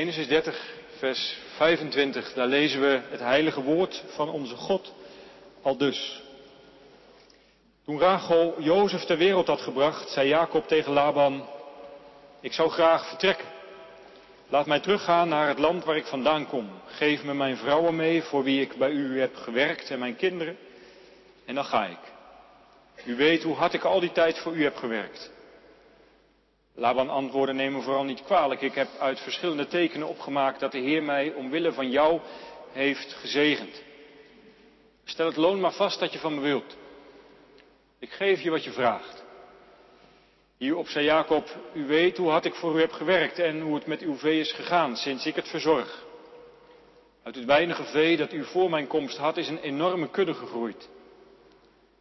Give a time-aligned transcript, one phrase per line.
[0.00, 4.92] Genesis 30, vers 25, daar lezen we het heilige woord van onze God
[5.62, 6.22] al dus.
[7.84, 11.48] Toen Rachel Jozef ter wereld had gebracht, zei Jacob tegen Laban,
[12.40, 13.46] ik zou graag vertrekken.
[14.48, 16.70] Laat mij teruggaan naar het land waar ik vandaan kom.
[16.86, 20.56] Geef me mijn vrouwen mee voor wie ik bij u heb gewerkt en mijn kinderen.
[21.44, 22.12] En dan ga ik.
[23.04, 25.30] U weet hoe hard ik al die tijd voor u heb gewerkt.
[26.80, 28.60] Laban antwoordde, neem me vooral niet kwalijk.
[28.60, 32.20] Ik heb uit verschillende tekenen opgemaakt dat de Heer mij omwille van jou
[32.72, 33.82] heeft gezegend.
[35.04, 36.76] Stel het loon maar vast dat je van me wilt.
[37.98, 39.24] Ik geef je wat je vraagt.
[40.56, 43.86] Hierop zei Jacob, u weet hoe hard ik voor u heb gewerkt en hoe het
[43.86, 46.04] met uw vee is gegaan sinds ik het verzorg.
[47.22, 50.88] Uit het weinige vee dat u voor mijn komst had is een enorme kudde gegroeid.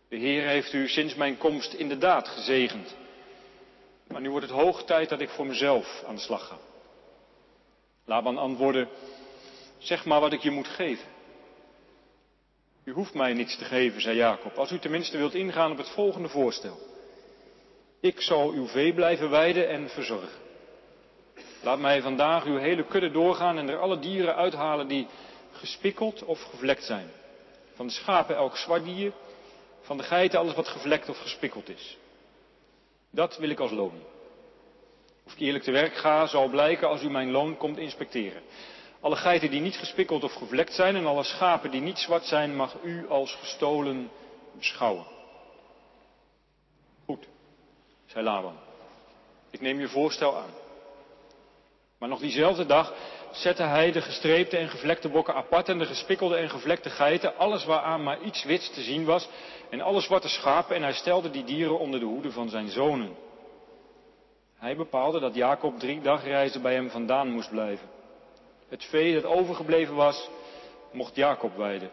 [0.10, 2.96] De Heer heeft u sinds mijn komst inderdaad gezegend.
[4.12, 6.58] Maar nu wordt het hoog tijd dat ik voor mezelf aan de slag ga.
[8.06, 8.88] Laban antwoordde,
[9.78, 11.08] zeg maar wat ik je moet geven.
[12.84, 15.90] U hoeft mij niets te geven, zei Jacob, als u tenminste wilt ingaan op het
[15.90, 16.80] volgende voorstel.
[18.00, 20.40] Ik zal uw vee blijven weiden en verzorgen.
[21.62, 25.08] Laat mij vandaag uw hele kudde doorgaan en er alle dieren uithalen die
[25.52, 27.10] gespikkeld of gevlekt zijn.
[27.74, 29.12] Van de schapen elk zwart dier,
[29.82, 31.98] van de geiten alles wat gevlekt of gespikkeld is.
[33.12, 34.02] Dat wil ik als loon.
[35.26, 38.42] Of ik eerlijk te werk ga, zal blijken als u mijn loon komt inspecteren.
[39.00, 42.56] Alle geiten die niet gespikkeld of gevlekt zijn en alle schapen die niet zwart zijn,
[42.56, 44.10] mag u als gestolen
[44.52, 45.06] beschouwen.
[47.06, 47.28] Goed,
[48.06, 48.58] zei Laban.
[49.50, 50.54] Ik neem je voorstel aan.
[51.98, 52.94] Maar nog diezelfde dag
[53.32, 57.66] zette hij de gestreepte en gevlekte bokken apart en de gespikkelde en gevlekte geiten, alles
[57.66, 59.30] waaraan maar iets wits te zien was,
[59.70, 63.16] en alle zwarte schapen, en hij stelde die dieren onder de hoede van zijn zonen.
[64.56, 67.88] Hij bepaalde dat Jacob drie dagreizen bij hem vandaan moest blijven.
[68.70, 70.30] Het vee dat overgebleven was,
[70.92, 71.92] mocht Jacob weiden.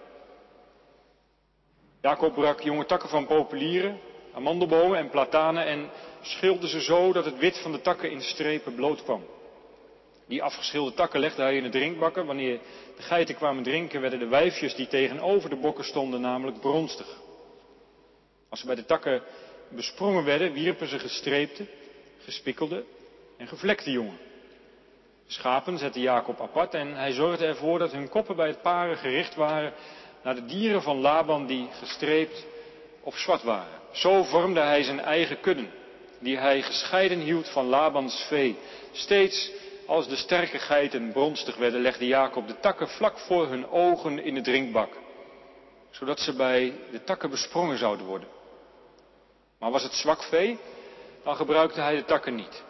[2.01, 3.99] Jacob brak jonge takken van populieren,
[4.35, 5.91] amandelbomen en platanen en
[6.21, 9.25] schilde ze zo dat het wit van de takken in strepen bloot kwam.
[10.27, 12.27] Die afgeschilde takken legde hij in de drinkbakken.
[12.27, 12.61] Wanneer
[12.97, 17.07] de geiten kwamen drinken, werden de wijfjes die tegenover de bokken stonden namelijk bronstig.
[18.57, 19.23] Als ze bij de takken
[19.69, 21.67] besprongen werden, wierpen ze gestreepte,
[22.25, 22.85] gespikkelde
[23.37, 24.19] en gevlekte jongen.
[25.27, 29.35] Schapen zette Jacob apart en hij zorgde ervoor dat hun koppen bij het paren gericht
[29.35, 29.73] waren
[30.23, 32.47] naar de dieren van Laban die gestreept
[33.01, 33.81] of zwart waren.
[33.93, 35.71] Zo vormde hij zijn eigen kudden,
[36.19, 38.59] die hij gescheiden hield van Labans vee.
[38.93, 39.51] Steeds
[39.87, 44.35] als de sterke geiten bronstig werden, legde Jacob de takken vlak voor hun ogen in
[44.35, 44.93] de drinkbak,
[45.91, 48.35] zodat ze bij de takken besprongen zouden worden.
[49.67, 50.59] Maar was het zwak vee,
[51.25, 52.63] dan gebruikte hij de takken niet.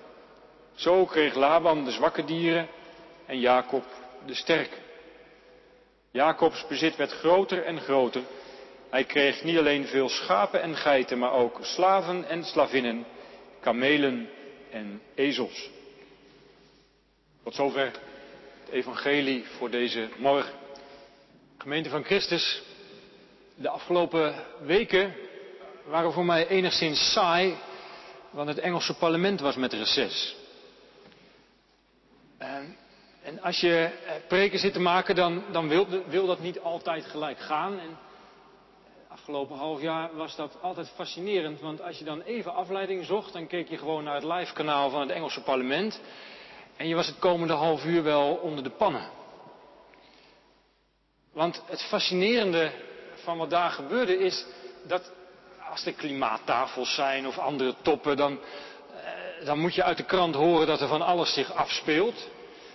[0.74, 2.68] Zo kreeg Laban de zwakke dieren
[3.26, 3.84] en Jacob
[4.26, 4.76] de sterke.
[6.10, 8.22] Jacobs bezit werd groter en groter.
[8.90, 13.06] Hij kreeg niet alleen veel schapen en geiten, maar ook slaven en slavinnen,
[13.60, 14.28] kamelen
[14.70, 15.70] en ezels.
[17.44, 20.54] Tot zover het evangelie voor deze morgen.
[21.58, 22.62] Gemeente van Christus,
[23.54, 25.14] de afgelopen weken
[25.86, 27.56] waren voor mij enigszins saai,
[28.30, 30.36] want het Engelse parlement was met reces.
[32.38, 32.76] En,
[33.22, 37.04] en als je eh, preken zit te maken, dan, dan wil, wil, dat niet altijd
[37.04, 37.78] gelijk gaan.
[37.78, 37.98] En
[39.08, 43.47] afgelopen half jaar was dat altijd fascinerend, want als je dan even afleiding zocht, dan
[43.47, 46.00] keek je gewoon naar het live kanaal van het Engelse parlement.
[46.76, 49.08] En je was het komende half uur wel onder de pannen.
[51.32, 52.70] Want het fascinerende
[53.14, 54.47] van wat daar gebeurde is
[54.82, 55.12] dat
[55.76, 58.38] als er klimaattafels zijn of andere toppen, dan,
[59.04, 62.28] eh, dan moet je uit de krant horen dat er van alles zich afspeelt.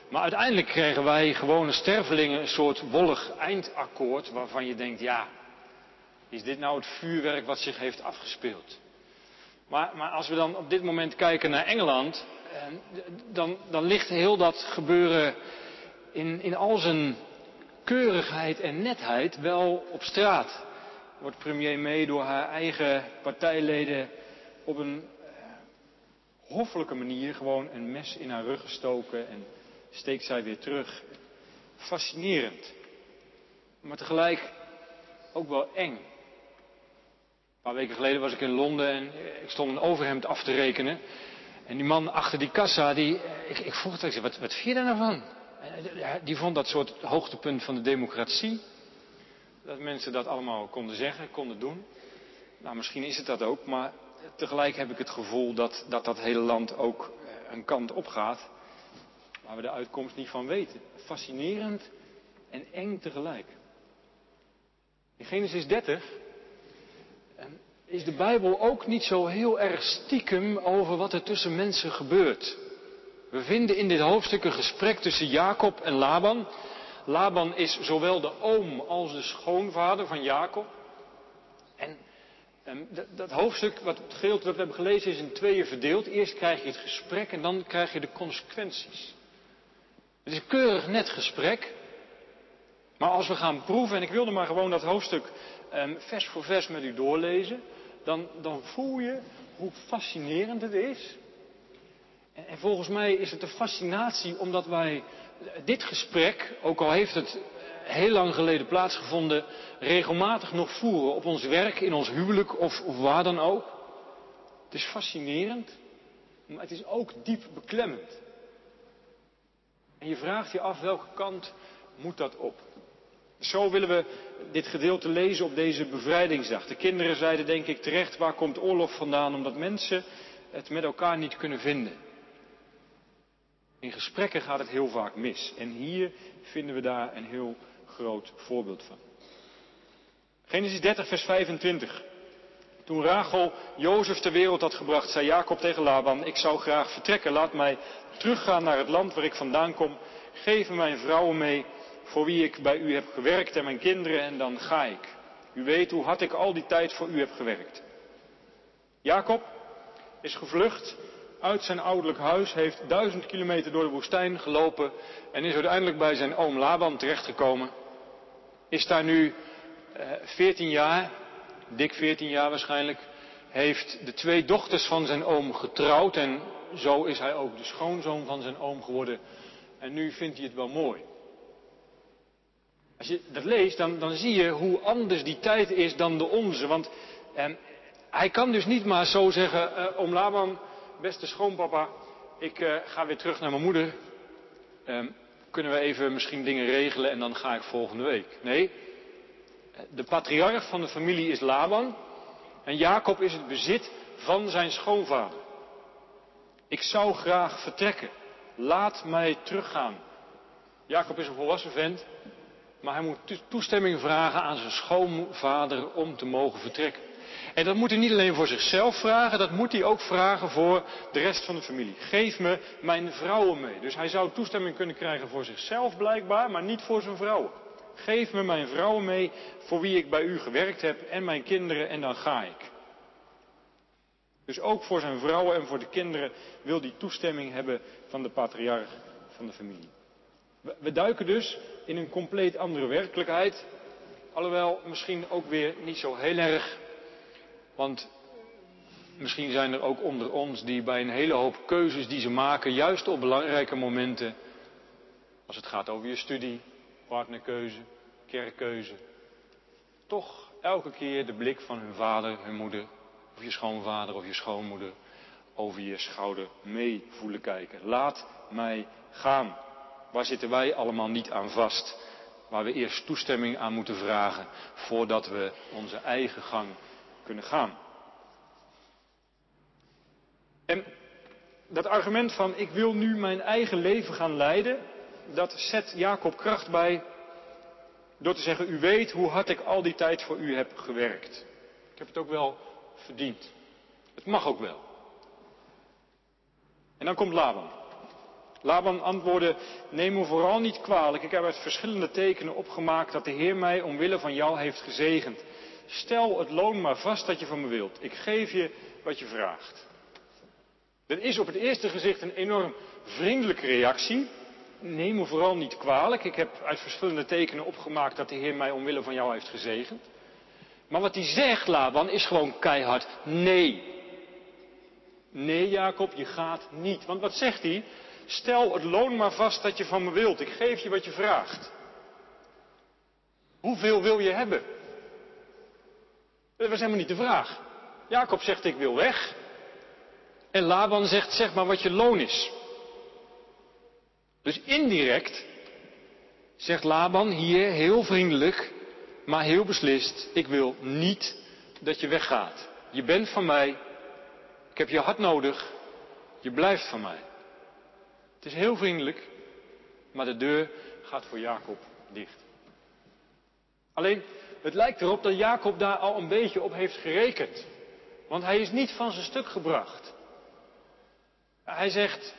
[0.09, 5.27] Maar uiteindelijk kregen wij gewone stervelingen een soort wollig eindakkoord waarvan je denkt, ja,
[6.29, 8.79] is dit nou het vuurwerk wat zich heeft afgespeeld?
[9.67, 12.25] Maar, maar als we dan op dit moment kijken naar Engeland,
[13.31, 15.35] dan, dan ligt heel dat gebeuren
[16.11, 17.15] in, in al zijn
[17.83, 20.69] keurigheid en netheid wel op straat.
[21.21, 24.09] Wordt premier May door haar eigen partijleden
[24.63, 25.33] op een eh,
[26.47, 29.45] hoffelijke manier gewoon een mes in haar rug gestoken en
[29.89, 31.03] steekt zij weer terug.
[31.75, 32.73] Fascinerend.
[33.81, 34.51] Maar tegelijk
[35.33, 35.91] ook wel eng.
[35.91, 39.11] Een paar weken geleden was ik in Londen en
[39.43, 40.99] ik stond een overhemd af te rekenen.
[41.65, 44.63] En die man achter die kassa, die, eh, ik, ik vroeg het, wat, wat vind
[44.63, 45.23] je daar nou van?
[46.01, 48.61] Eh, die vond dat soort hoogtepunt van de democratie.
[49.65, 51.85] Dat mensen dat allemaal konden zeggen, konden doen.
[52.57, 53.93] Nou, misschien is het dat ook, maar
[54.35, 58.07] tegelijk heb ik het gevoel dat dat, dat hele land ook eh, een kant op
[58.07, 58.49] gaat.
[59.45, 60.81] waar we de uitkomst niet van weten.
[60.95, 61.89] Fascinerend
[62.49, 63.45] en eng tegelijk.
[65.17, 66.03] In Genesis 30
[67.35, 67.51] ehm,
[67.85, 72.57] is de Bijbel ook niet zo heel erg stiekem over wat er tussen mensen gebeurt.
[73.29, 76.47] We vinden in dit hoofdstuk een gesprek tussen Jacob en Laban.
[77.05, 80.65] Laban is zowel de oom als de schoonvader van Jacob.
[81.75, 81.97] En
[82.63, 82.77] ehm,
[83.15, 86.05] dat hoofdstuk, wat het gedeelte dat we hebben gelezen, is in tweeën verdeeld.
[86.05, 89.15] Eerst krijg je het gesprek en dan krijg je de consequenties.
[90.23, 91.73] Het is een keurig net gesprek.
[92.97, 95.31] Maar als we gaan proeven, en ik wilde maar gewoon dat hoofdstuk
[95.73, 97.61] um, vers voor vers met u doorlezen,
[98.03, 99.19] dan, dan voel je
[99.55, 101.15] hoe fascinerend het is.
[102.33, 105.03] En, en volgens mij is het een fascinatie omdat wij
[105.65, 107.39] dit gesprek, ook al heeft het
[107.83, 109.45] heel lang geleden plaatsgevonden,
[109.79, 113.65] regelmatig nog voeren op ons werk, in ons huwelijk of, of waar dan ook.
[114.65, 115.77] Het is fascinerend,
[116.45, 118.21] maar het is ook diep beklemmend.
[119.97, 121.53] En je vraagt je af welke kant
[121.95, 122.59] moet dat op?
[123.39, 124.05] Zo willen we
[124.51, 126.67] dit gedeelte lezen op deze bevrijdingsdag.
[126.67, 129.35] De kinderen zeiden denk ik terecht, waar komt oorlog vandaan?
[129.35, 130.03] Omdat mensen
[130.51, 131.93] het met elkaar niet kunnen vinden.
[133.81, 135.53] In gesprekken gaat het heel vaak mis.
[135.57, 136.11] En hier
[136.41, 137.55] vinden we daar een heel
[137.85, 138.97] groot voorbeeld van.
[140.45, 142.03] Genesis 30, vers 25.
[142.83, 147.31] Toen Rachel Jozef ter wereld had gebracht, zei Jacob tegen Laban, ik zou graag vertrekken,
[147.31, 147.77] laat mij
[148.17, 149.97] teruggaan naar het land waar ik vandaan kom,
[150.33, 151.65] geef mijn vrouwen mee,
[152.03, 155.15] voor wie ik bij u heb gewerkt en mijn kinderen, en dan ga ik.
[155.53, 157.81] U weet hoe hard ik al die tijd voor u heb gewerkt.
[159.01, 159.43] Jacob
[160.21, 160.95] is gevlucht
[161.41, 164.91] uit zijn ouderlijk huis, heeft duizend kilometer door de woestijn gelopen
[165.31, 167.69] en is uiteindelijk bij zijn oom Laban terechtgekomen.
[168.69, 169.33] Is daar nu
[169.93, 171.11] eh, veertien jaar,
[171.67, 172.99] dik veertien jaar waarschijnlijk,
[173.49, 176.41] heeft de twee dochters van zijn oom getrouwd en
[176.75, 179.19] zo is hij ook de schoonzoon van zijn oom geworden.
[179.79, 181.01] En nu vindt hij het wel mooi.
[182.97, 186.27] Als je dat leest, dan, dan zie je hoe anders die tijd is dan de
[186.27, 186.67] onze.
[186.67, 186.89] Want
[187.35, 187.45] eh,
[188.09, 190.59] hij kan dus niet maar zo zeggen, eh, Laban,
[191.01, 191.87] beste schoonpapa,
[192.39, 193.93] ik eh, ga weer terug naar mijn moeder.
[194.85, 195.05] Eh,
[195.51, 198.37] kunnen we even misschien dingen regelen en dan ga ik volgende week.
[198.41, 198.71] Nee,
[199.89, 201.95] de patriarch van de familie is Laban
[202.63, 205.39] en Jacob is het bezit van zijn schoonvader.
[206.67, 208.09] Ik zou graag vertrekken.
[208.55, 209.95] Laat mij teruggaan.
[210.85, 212.05] Jacob is een volwassen vent,
[212.81, 217.01] maar hij moet toestemming vragen aan zijn schoonvader om te mogen vertrekken.
[217.53, 220.83] En dat moet hij niet alleen voor zichzelf vragen, dat moet hij ook vragen voor
[221.11, 221.95] de rest van de familie.
[221.99, 223.79] Geef me mijn vrouwen mee.
[223.79, 227.51] Dus hij zou toestemming kunnen krijgen voor zichzelf blijkbaar, maar niet voor zijn vrouwen.
[227.95, 231.89] Geef me mijn vrouwen mee voor wie ik bij u gewerkt heb en mijn kinderen
[231.89, 232.69] en dan ga ik.
[234.45, 236.31] Dus ook voor zijn vrouwen en voor de kinderen
[236.61, 238.89] wil hij toestemming hebben van de patriarch
[239.29, 239.89] van de familie.
[240.79, 243.65] We duiken dus in een compleet andere werkelijkheid.
[244.33, 246.77] Alhoewel misschien ook weer niet zo heel erg.
[247.75, 248.09] Want
[249.17, 252.73] misschien zijn er ook onder ons die bij een hele hoop keuzes die ze maken,
[252.73, 254.35] juist op belangrijke momenten,
[255.45, 256.61] als het gaat over je studie,
[257.07, 257.79] partnerkeuze,
[258.27, 258.93] kerkkeuze,
[260.07, 262.85] toch elke keer de blik van hun vader, hun moeder,
[263.37, 264.91] of je schoonvader of je schoonmoeder
[265.55, 267.79] over je schouder mee voelen kijken.
[267.83, 269.57] Laat mij gaan.
[270.11, 271.97] Waar zitten wij allemaal niet aan vast?
[272.49, 276.67] Waar we eerst toestemming aan moeten vragen voordat we onze eigen gang
[277.31, 277.77] kunnen gaan.
[280.65, 280.83] En
[281.67, 284.79] dat argument van ik wil nu mijn eigen leven gaan leiden,
[285.33, 287.03] dat zet Jacob kracht bij
[288.17, 291.45] door te zeggen, u weet hoe hard ik al die tijd voor u heb gewerkt.
[291.91, 292.57] Ik heb het ook wel
[292.95, 293.51] verdiend.
[294.15, 294.79] Het mag ook wel.
[296.97, 297.69] En dan komt Laban.
[298.61, 299.55] Laban antwoordde,
[299.89, 301.23] neem me vooral niet kwalijk.
[301.23, 305.43] Ik heb uit verschillende tekenen opgemaakt dat de Heer mij omwille van jou heeft gezegend.
[305.91, 307.97] Stel het loon maar vast dat je van me wilt.
[307.99, 308.71] Ik geef je
[309.03, 309.87] wat je vraagt.
[311.07, 314.27] Dat is op het eerste gezicht een enorm vriendelijke reactie.
[314.79, 316.23] Neem me vooral niet kwalijk.
[316.23, 320.01] Ik heb uit verschillende tekenen opgemaakt dat de Heer mij omwille van jou heeft gezegend.
[320.87, 323.83] Maar wat hij zegt, Laban, is gewoon keihard nee.
[325.31, 327.05] Nee, Jacob, je gaat niet.
[327.05, 327.83] Want wat zegt hij?
[328.25, 330.39] Stel het loon maar vast dat je van me wilt.
[330.39, 331.71] Ik geef je wat je vraagt.
[333.59, 334.63] Hoeveel wil je hebben?
[336.61, 337.59] Dat was helemaal niet de vraag.
[338.07, 339.35] Jacob zegt ik wil weg.
[340.51, 342.51] En Laban zegt zeg maar wat je loon is.
[344.41, 345.45] Dus indirect
[346.55, 348.71] zegt Laban hier heel vriendelijk,
[349.25, 351.37] maar heel beslist, ik wil niet
[351.79, 352.69] dat je weggaat.
[352.91, 353.69] Je bent van mij,
[354.71, 355.71] ik heb je hart nodig,
[356.39, 357.19] je blijft van mij.
[358.35, 359.27] Het is heel vriendelijk,
[360.11, 360.69] Maar de deur
[361.03, 361.77] gaat voor Jacob
[362.13, 362.43] dicht.
[363.93, 364.23] Alleen,
[364.61, 367.65] het lijkt erop dat Jacob daar al een beetje op heeft gerekend.
[368.27, 370.13] Want hij is niet van zijn stuk gebracht.
[371.63, 372.35] Hij zegt,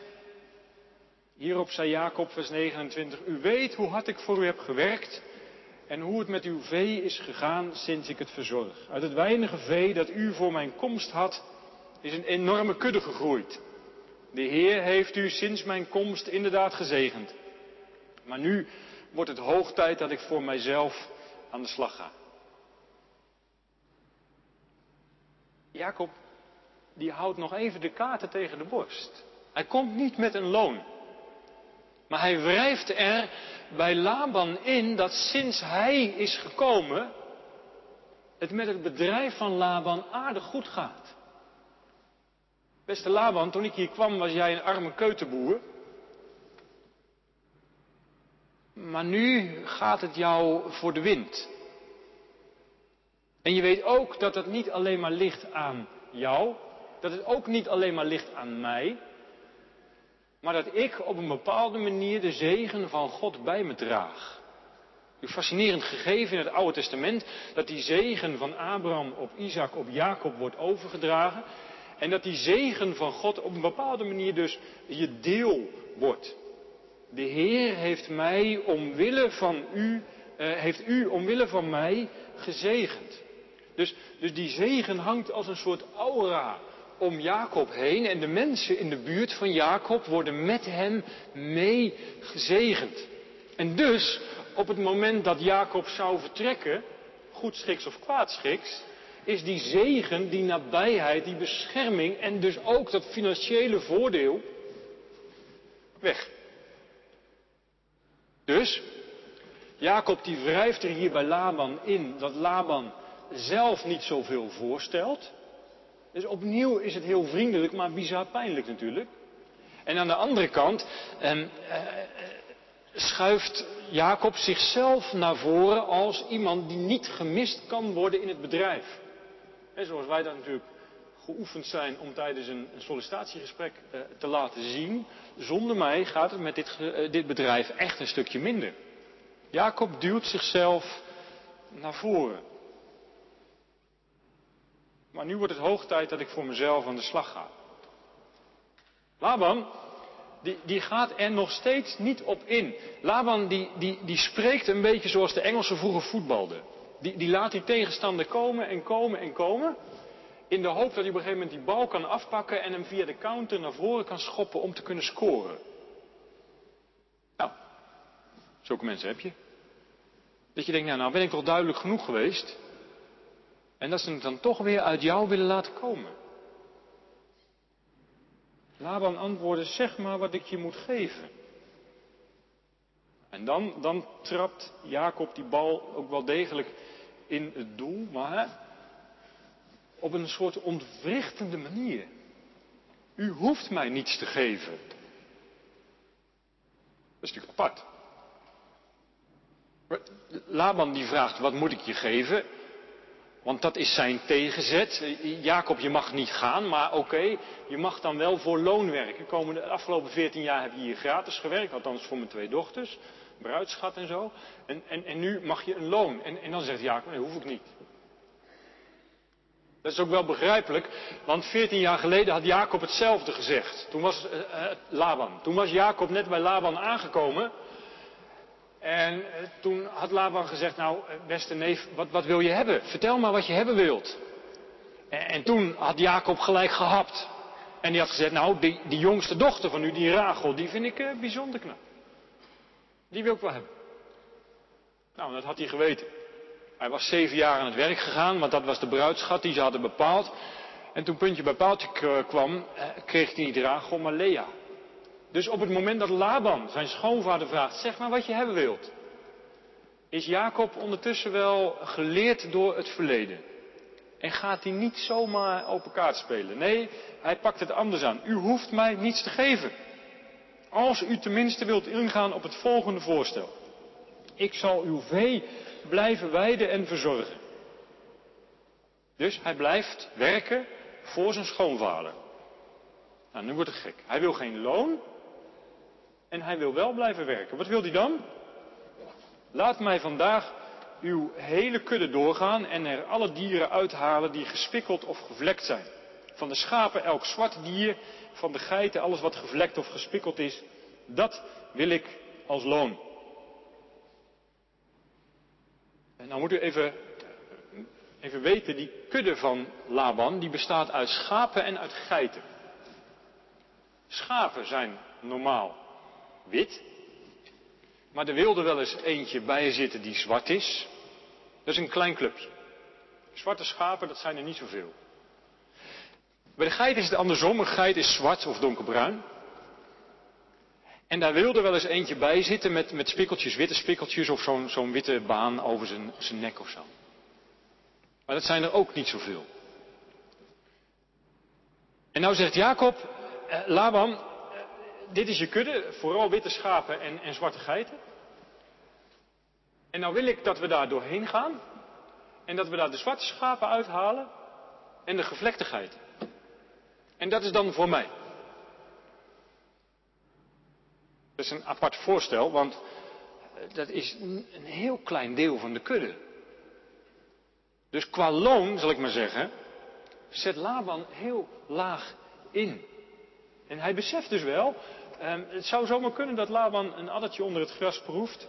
[1.37, 5.23] hierop zei Jacob, vers 29, u weet hoe hard ik voor u heb gewerkt
[5.87, 8.89] en hoe het met uw vee is gegaan sinds ik het verzorg.
[8.91, 11.45] Uit het weinige vee dat u voor mijn komst had,
[12.01, 13.61] is een enorme kudde gegroeid.
[14.33, 17.35] De Heer heeft u sinds mijn komst inderdaad gezegend.
[18.25, 18.67] Maar nu
[19.11, 21.09] wordt het hoog tijd dat ik voor mijzelf
[21.53, 22.11] aan de slag ga.
[25.73, 26.11] Jacob,
[26.95, 29.25] die houdt nog even de kaarten tegen de borst.
[29.53, 30.83] Hij komt niet met een loon.
[32.09, 33.31] Maar hij wrijft er
[33.77, 37.13] bij Laban in dat sinds hij is gekomen,
[38.39, 41.15] het met het bedrijf van Laban aardig goed gaat.
[42.85, 45.61] Beste Laban, toen ik hier kwam was jij een arme keutenboer.
[48.73, 51.49] Maar nu gaat het jou voor de wind.
[53.43, 56.55] En je weet ook dat het niet alleen maar ligt aan jou,
[57.01, 58.97] dat het ook niet alleen maar ligt aan mij,
[60.41, 64.41] maar dat ik op een bepaalde manier de zegen van God bij me draag.
[65.21, 67.25] Een fascinerend gegeven in het Oude Testament,
[67.55, 71.43] dat die zegen van Abraham op Isaac, op Jacob wordt overgedragen.
[71.99, 76.37] En dat die zegen van God op een bepaalde manier dus je deel wordt.
[77.15, 80.03] De Heer heeft mij omwille van u,
[80.39, 83.23] uh, heeft u omwille van mij gezegend.
[83.75, 86.59] Dus, dus die zegen hangt als een soort aura
[86.99, 91.95] om Jacob heen en de mensen in de buurt van Jacob worden met hem mee
[92.21, 93.07] gezegend.
[93.57, 94.21] En dus,
[94.55, 96.83] op het moment dat Jacob zou vertrekken,
[97.33, 98.83] goedschiks of kwaadschiks,
[99.25, 104.41] is die zegen, die nabijheid, die bescherming en dus ook dat financiële voordeel
[106.01, 106.29] weg.
[108.45, 108.83] Dus,
[109.77, 112.93] Jacob die wrijft er hier bij Laban in dat Laban
[113.33, 115.31] zelf niet zoveel voorstelt.
[116.13, 119.09] Dus opnieuw is het heel vriendelijk, maar bizar pijnlijk natuurlijk.
[119.85, 120.87] En aan de andere kant
[121.19, 121.39] eh,
[122.95, 129.01] schuift Jacob zichzelf naar voren als iemand die niet gemist kan worden in het bedrijf.
[129.75, 130.65] En zoals wij dat natuurlijk
[131.25, 135.07] geoefend zijn om tijdens een, sollicitatiegesprek eh, te laten zien.
[135.37, 138.75] Zonder mij gaat het met dit, eh, dit bedrijf echt een stukje minder.
[139.51, 141.03] Jacob duwt zichzelf
[141.69, 142.41] naar voren.
[145.11, 147.49] Maar nu wordt het hoog tijd dat ik voor mezelf aan de slag ga.
[149.19, 149.67] Laban,
[150.43, 152.75] die, die gaat er nog steeds niet op in.
[153.01, 156.63] Laban, die, die, die spreekt een beetje zoals de Engelsen vroeger voetbalden.
[157.01, 159.77] Die, die laat die tegenstander komen en komen en komen.
[160.53, 162.85] In de hoop dat hij op een gegeven moment die bal kan afpakken en hem
[162.85, 165.59] via de counter naar voren kan schoppen om te kunnen scoren.
[167.37, 167.51] Nou,
[168.61, 169.33] zulke mensen heb je.
[170.55, 172.59] Dat je denkt, nou, nou ben ik toch duidelijk genoeg geweest.
[173.79, 176.13] En dat ze het dan toch weer uit jou willen laten komen.
[178.77, 181.31] Laban antwoordde, zeg maar wat ik je moet geven.
[183.31, 186.69] En dan, dan trapt Jacob die bal ook wel degelijk
[187.27, 188.61] in het doel, maar
[190.03, 192.07] op een soort ontwrichtende manier.
[193.15, 194.79] U hoeft mij niets te geven.
[197.21, 197.85] Dat is natuurlijk apart.
[200.47, 202.45] Laban die vraagt, wat moet ik je geven?
[203.43, 205.17] Want dat is zijn tegenzet.
[205.23, 207.37] Jacob, je mag niet gaan, maar oké,
[207.69, 209.55] je mag dan wel voor loon werken.
[209.55, 212.99] De afgelopen veertien jaar heb je hier gratis gewerkt, althans voor mijn twee dochters,
[213.39, 214.33] bruidschat en zo.
[214.67, 216.23] En, en, en nu mag je een loon.
[216.23, 217.63] En, en dan zegt Jacob, nee, hoef ik niet.
[219.83, 220.89] Dat is ook wel begrijpelijk,
[221.25, 223.87] want veertien jaar geleden had Jacob hetzelfde gezegd.
[223.91, 225.41] Toen was uh, Laban.
[225.43, 227.51] Toen was Jacob net bij Laban aangekomen.
[228.79, 232.83] En eh, toen had Laban gezegd, nou eh, beste neef, wat, wat wil je hebben?
[232.85, 234.19] Vertel maar wat je hebben wilt.
[235.09, 237.29] En, en, toen had Jacob gelijk gehapt.
[237.81, 240.85] En die had gezegd, nou die, die jongste dochter van u, die Rachel, die vind
[240.85, 241.79] ik bijzonder knap.
[243.09, 243.71] Die wil ik wel hebben.
[245.17, 246.07] Nou, dat had hij geweten.
[246.83, 249.61] Hij was zeven jaar aan het werk gegaan, want dat was de bruidschat die ze
[249.61, 250.33] hadden bepaald.
[250.93, 252.67] En toen puntje bij paaltje kwam,
[253.07, 254.45] kreeg hij niet Rachel, maar Lea.
[255.33, 258.91] Dus op het moment dat Laban zijn schoonvader vraagt, zeg maar wat je hebben wilt,
[260.09, 263.41] is Jacob ondertussen wel geleerd door het verleden.
[264.19, 266.59] En gaat hij niet zomaar open kaart spelen.
[266.59, 266.89] Nee,
[267.21, 268.21] hij pakt het anders aan.
[268.25, 269.71] U hoeft mij niets te geven.
[270.71, 273.49] Als u tenminste wilt ingaan op het volgende voorstel.
[274.35, 275.45] Ik zal uw vee
[275.89, 277.37] blijven weiden en verzorgen.
[279.17, 280.67] Dus hij blijft werken
[281.03, 282.13] voor zijn schoonvader.
[283.33, 283.95] Nou, nu wordt het gek.
[284.07, 285.01] Hij wil geen loon,
[286.29, 287.57] En hij wil wel blijven werken.
[287.57, 288.21] Wat wil hij dan?
[289.51, 290.53] Laat mij vandaag
[291.01, 295.85] uw hele kudde doorgaan en er alle dieren uithalen die gespikkeld of gevlekt zijn.
[296.35, 297.97] Van de schapen elk zwart dier,
[298.33, 300.63] van de geiten alles wat gevlekt of gespikkeld is.
[301.07, 302.99] Dat wil ik als loon.
[306.12, 306.95] En nou moet u even,
[308.21, 312.43] even weten, die kudde van Laban, die bestaat uit schapen en uit geiten.
[314.09, 315.77] Schapen zijn normaal
[316.45, 316.83] wit.
[318.13, 320.89] Maar er wilde wel eens eentje bij zitten die zwart is.
[321.65, 322.49] Dat is een klein clubje.
[323.33, 324.93] Zwarte schapen, dat zijn er niet zoveel.
[326.57, 327.59] Bij de geit is het andersom.
[327.59, 329.23] Een geit is zwart of donkerbruin.
[331.13, 334.69] En daar wilde wel eens eentje bij zitten met, met spikkeltjes, witte spikkeltjes of zo'n
[334.69, 336.85] zo'n witte baan over zijn, zijn nek of zo.
[338.27, 339.45] Maar dat zijn er ook niet zoveel.
[342.13, 343.09] En nou zegt Jacob,
[343.49, 344.19] eh, Laban, eh,
[345.13, 347.99] dit is je kudde, vooral witte schapen en, en zwarte geiten.
[349.91, 351.61] En nou wil ik dat we daar doorheen gaan.
[352.45, 354.29] En dat we daar de zwarte schapen uithalen
[355.05, 356.01] en de gevlekte geiten.
[357.17, 358.07] En dat is dan voor mij.
[361.37, 362.81] Dat is een apart voorstel, want
[363.73, 366.15] dat is een heel klein deel van de kudde.
[367.91, 369.51] Dus qua loon, zal ik maar zeggen,
[370.29, 372.15] zet Laban heel laag
[372.51, 372.85] in.
[373.69, 374.75] En hij beseft dus wel,
[375.19, 378.49] eh, het zou zomaar kunnen dat Laban een addertje onder het gras proeft.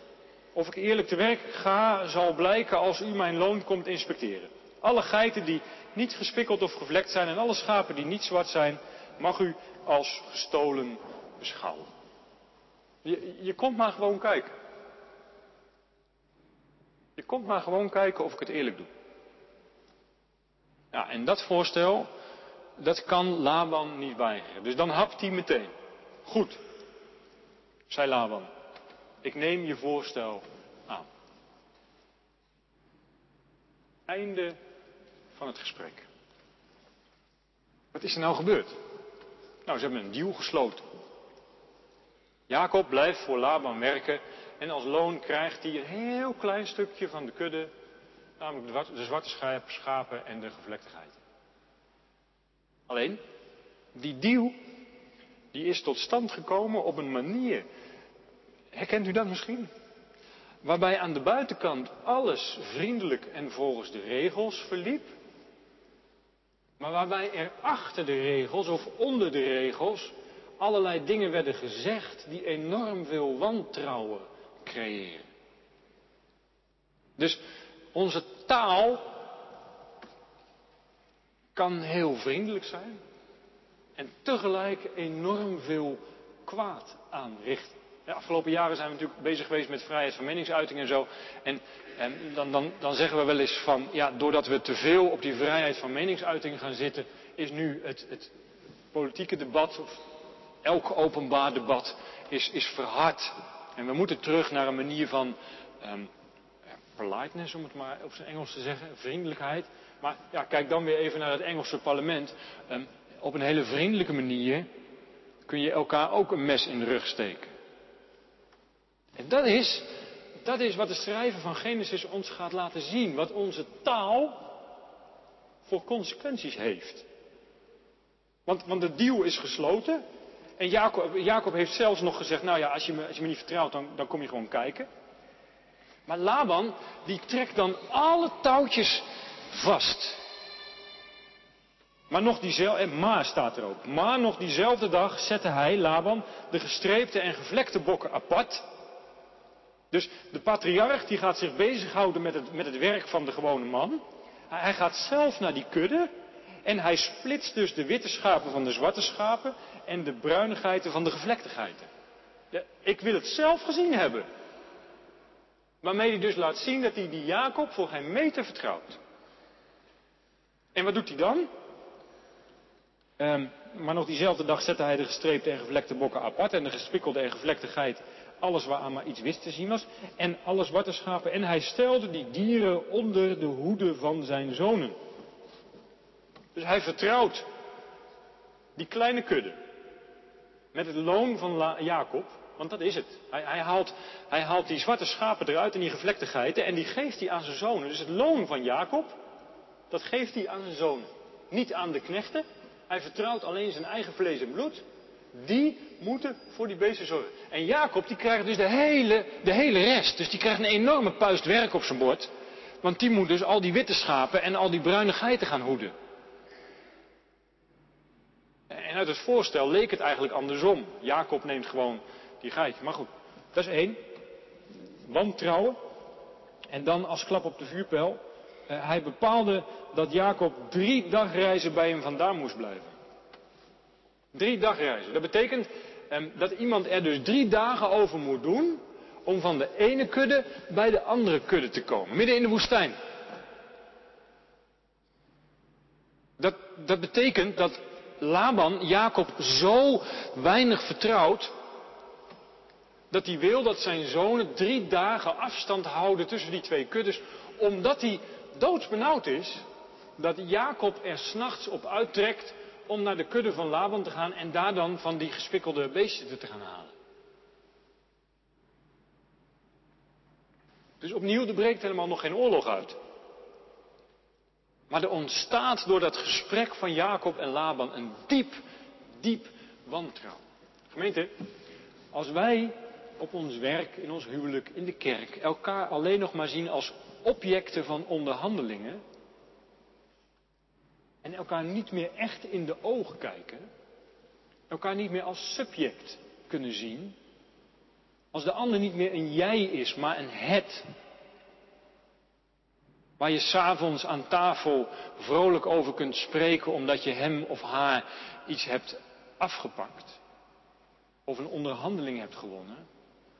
[0.53, 4.49] Of ik eerlijk te werk ga, zal blijken als u mijn loon komt inspecteren.
[4.79, 5.61] Alle geiten die
[5.93, 8.79] niet gespikkeld of gevlekt zijn en alle schapen die niet zwart zijn,
[9.17, 10.97] mag u als gestolen
[11.39, 11.85] beschouwen.
[13.03, 14.51] Je, je komt maar gewoon kijken.
[17.15, 18.85] Je komt maar gewoon kijken of ik het eerlijk doe.
[20.91, 22.07] Ja, en dat voorstel,
[22.75, 24.63] dat kan Laban niet weigeren.
[24.63, 25.69] Dus dan hapt hij meteen.
[26.23, 26.57] Goed,
[27.87, 28.45] zei Laban.
[29.21, 30.41] Ik neem je voorstel
[30.85, 31.05] aan.
[34.05, 34.55] Einde
[35.33, 36.05] van het gesprek.
[37.91, 38.75] Wat is er nou gebeurd?
[39.65, 40.85] Nou, ze hebben een deal gesloten.
[42.45, 44.19] Jacob blijft voor Laban werken
[44.57, 47.69] en als loon krijgt hij een heel klein stukje van de kudde,
[48.39, 49.29] namelijk de zwarte
[49.65, 51.17] schapen en de gevlektigheid.
[52.85, 53.19] Alleen,
[53.91, 54.51] die deal,
[55.51, 57.63] die is tot stand gekomen op een manier
[58.73, 59.67] Herkent u dat misschien?
[60.61, 65.03] Waarbij aan de buitenkant alles vriendelijk en volgens de regels verliep.
[66.77, 70.13] Maar waarbij er achter de regels of onder de regels
[70.57, 74.21] allerlei dingen werden gezegd die enorm veel wantrouwen
[74.63, 75.25] creëren.
[77.15, 77.39] Dus
[77.91, 78.99] onze taal
[81.53, 82.99] kan heel vriendelijk zijn
[83.95, 85.99] en tegelijk enorm veel
[86.43, 87.81] kwaad aanrichten.
[88.05, 91.07] De afgelopen jaren zijn we natuurlijk bezig geweest met vrijheid van meningsuiting en zo.
[91.43, 91.59] En,
[91.97, 95.21] en dan, dan, dan, zeggen we wel eens van, ja, doordat we te veel op
[95.21, 98.31] die vrijheid van meningsuiting gaan zitten, is nu het, het
[98.91, 99.99] politieke debat, of
[100.63, 101.95] elk openbaar debat,
[102.29, 103.31] is, is verhard.
[103.75, 105.35] En we moeten terug naar een manier van
[105.85, 106.09] um,
[106.95, 109.65] politeness, om het maar op zijn Engels te zeggen, vriendelijkheid.
[110.01, 112.35] Maar ja, kijk dan weer even naar het Engelse parlement.
[112.71, 112.87] Um,
[113.19, 114.65] op een hele vriendelijke manier
[115.45, 117.51] kun je elkaar ook een mes in de rug steken.
[119.15, 119.83] En dat is,
[120.43, 123.15] dat is wat de schrijver van Genesis ons gaat laten zien.
[123.15, 124.41] Wat onze taal
[125.61, 127.05] voor consequenties heeft.
[128.43, 130.03] Want, want de deal is gesloten.
[130.57, 133.27] En Jacob, Jacob, heeft zelfs nog gezegd, nou ja, als je me, als je me
[133.27, 134.87] niet vertrouwt, dan, dan kom je gewoon kijken.
[136.05, 136.73] Maar Laban,
[137.05, 139.03] die trekt dan alle touwtjes
[139.49, 140.21] vast.
[142.09, 143.85] Maar nog diezelfde, maar staat er ook.
[143.85, 148.63] Maar nog diezelfde dag zette hij, Laban, de gestreepte en gevlekte bokken apart.
[149.89, 153.65] Dus de patriarch die gaat zich bezighouden met het, met het werk van de gewone
[153.65, 154.01] man.
[154.47, 156.09] Hij gaat zelf naar die kudde
[156.63, 159.53] en hij splitst dus de witte schapen van de zwarte schapen
[159.85, 161.87] en de bruine geiten van de gevlekte geiten.
[162.81, 164.23] ik wil het zelf gezien hebben.
[165.79, 168.99] Waarmee hij dus laat zien dat hij die Jacob voor geen meter vertrouwt.
[170.73, 171.47] En wat doet hij dan?
[173.17, 176.69] Um, maar nog diezelfde dag zette hij de gestreepte en gevlekte bokken apart en de
[176.69, 178.01] gespikkelde en gevlekte geit
[178.43, 181.31] alles waaraan maar iets wist te zien was, en alle zwarte schapen.
[181.31, 184.93] En hij stelde die dieren onder de hoede van zijn zonen.
[186.53, 187.45] Dus hij vertrouwt
[188.75, 189.62] die kleine kudde
[190.73, 192.25] met het loon van Jacob,
[192.57, 193.19] want dat is het.
[193.29, 193.93] Hij, hij, haalt,
[194.29, 197.43] hij haalt die zwarte schapen eruit en die gevlekte geiten en die geeft hij aan
[197.43, 197.87] zijn zonen.
[197.87, 199.05] Dus het loon van Jacob,
[199.89, 201.07] dat geeft hij aan zijn zonen.
[201.49, 202.43] Niet aan de knechten.
[202.87, 204.83] Hij vertrouwt alleen zijn eigen vlees en bloed.
[205.45, 207.31] Die moeten voor die beesten zorgen.
[207.49, 210.17] En Jacob die krijgt dus de hele, de hele rest.
[210.17, 212.29] Dus die krijgt een enorme puist werk op zijn bord.
[212.81, 215.91] Want die moet dus al die witte schapen en al die bruine geiten gaan hoeden.
[219.03, 220.85] En uit het voorstel leek het eigenlijk andersom.
[220.99, 221.99] Jacob neemt gewoon
[222.41, 222.83] die geitje.
[222.83, 223.07] Maar goed,
[223.53, 223.97] dat is één.
[225.07, 225.75] Wantrouwen.
[226.69, 228.19] En dan als klap op de vuurpijl.
[228.67, 229.63] Eh, hij bepaalde
[229.93, 232.83] dat Jacob drie dagreizen bij hem vandaan moest blijven.
[234.31, 235.13] Drie dagreizen.
[235.13, 235.67] Dat betekent
[236.09, 238.79] eh, dat iemand er dus drie dagen over moet doen
[239.23, 242.15] om van de ene kudde bij de andere kudde te komen.
[242.17, 242.93] Midden in de woestijn.
[246.37, 247.79] Dat, dat betekent dat
[248.19, 250.01] Laban Jacob zo
[250.33, 251.51] weinig vertrouwt
[253.09, 257.21] dat hij wil dat zijn zonen drie dagen afstand houden tussen die twee kuddes,
[257.57, 258.19] omdat hij
[258.57, 259.57] doodsbenauwd is
[260.15, 262.53] dat Jacob er s'nachts op uittrekt
[262.85, 266.39] om naar de kudde van Laban te gaan en daar dan van die gespikkelde beesten
[266.39, 266.91] te gaan halen.
[270.99, 272.95] Dus opnieuw, er breekt helemaal nog geen oorlog uit.
[274.93, 278.53] Maar er ontstaat door dat gesprek van Jacob en Laban een diep,
[279.19, 279.47] diep
[279.83, 280.43] wantrouwen.
[280.89, 281.29] Gemeente,
[282.09, 282.73] als wij
[283.17, 286.93] op ons werk, in ons huwelijk, in de kerk, elkaar alleen nog maar zien als
[287.23, 289.01] objecten van onderhandelingen,
[291.21, 293.59] en elkaar niet meer echt in de ogen kijken,
[294.67, 297.15] elkaar niet meer als subject kunnen zien,
[298.31, 300.83] als de ander niet meer een jij is, maar een het,
[303.23, 308.03] Waar je s'avonds aan tafel vrolijk over kunt spreken omdat je hem of haar
[308.47, 308.99] iets hebt
[309.37, 310.19] afgepakt.
[311.23, 312.87] Of een onderhandeling hebt gewonnen.